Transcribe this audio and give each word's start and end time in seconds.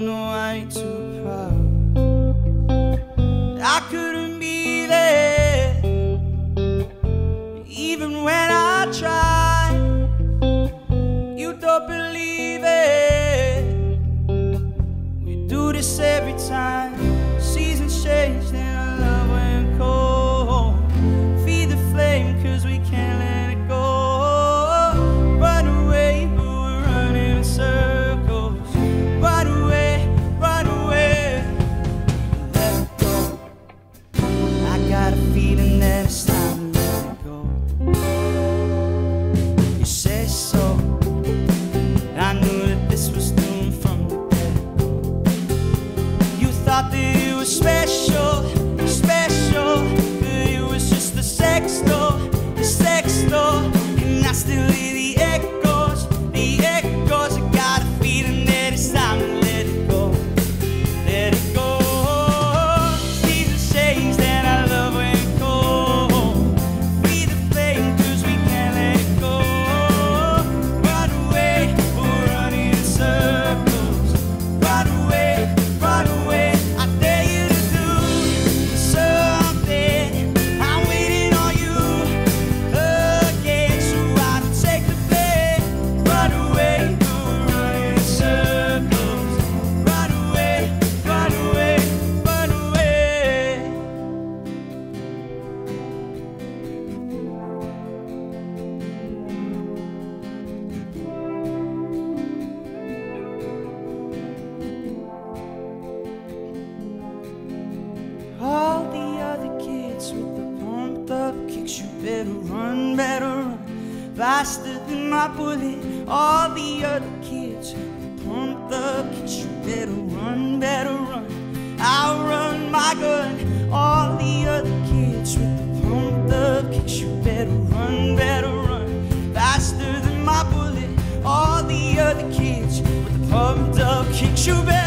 no, 0.00 0.14
I 0.14 0.54
ain't 0.54 0.72
too 0.72 1.20
proud. 1.22 1.68
I 3.62 3.80
couldn't 3.90 4.38
be 4.38 4.86
there, 4.86 5.76
even 7.66 8.24
when 8.24 8.50
I 8.50 8.90
tried. 8.92 9.76
You 11.36 11.52
don't 11.52 11.86
believe 11.86 12.62
it. 12.64 13.98
We 15.22 15.46
do 15.46 15.72
this 15.72 15.98
every 15.98 16.34
time. 16.48 17.09
spend 47.50 47.79
Better 112.02 112.30
run, 112.30 112.96
better 112.96 113.26
run 113.26 114.14
faster 114.16 114.72
than 114.88 115.10
my 115.10 115.28
bullet. 115.28 116.08
All 116.08 116.48
the 116.54 116.82
other 116.82 117.12
kids 117.22 117.74
pump 118.24 118.70
the 118.70 119.06
kids. 119.14 119.40
You 119.40 119.50
better 119.66 119.92
run, 119.92 120.58
better 120.58 120.94
run. 120.94 121.76
I'll 121.78 122.24
run 122.24 122.70
my 122.70 122.94
gun. 122.98 123.70
All 123.70 124.16
the 124.16 124.46
other 124.48 124.76
kids 124.90 125.36
with 125.36 125.56
the 125.58 125.88
pump 125.88 126.28
the 126.28 126.70
kicks. 126.72 126.94
You 127.00 127.08
better 127.22 127.50
run, 127.50 128.16
better 128.16 128.48
run 128.48 129.32
faster 129.34 130.00
than 130.00 130.24
my 130.24 130.42
bullet. 130.50 130.90
All 131.22 131.62
the 131.62 132.00
other 132.00 132.32
kids 132.32 132.80
with 132.80 133.20
the 133.20 133.30
pumped 133.30 133.78
up 133.78 134.06
kicks. 134.10 134.46
You 134.46 134.54
better 134.62 134.79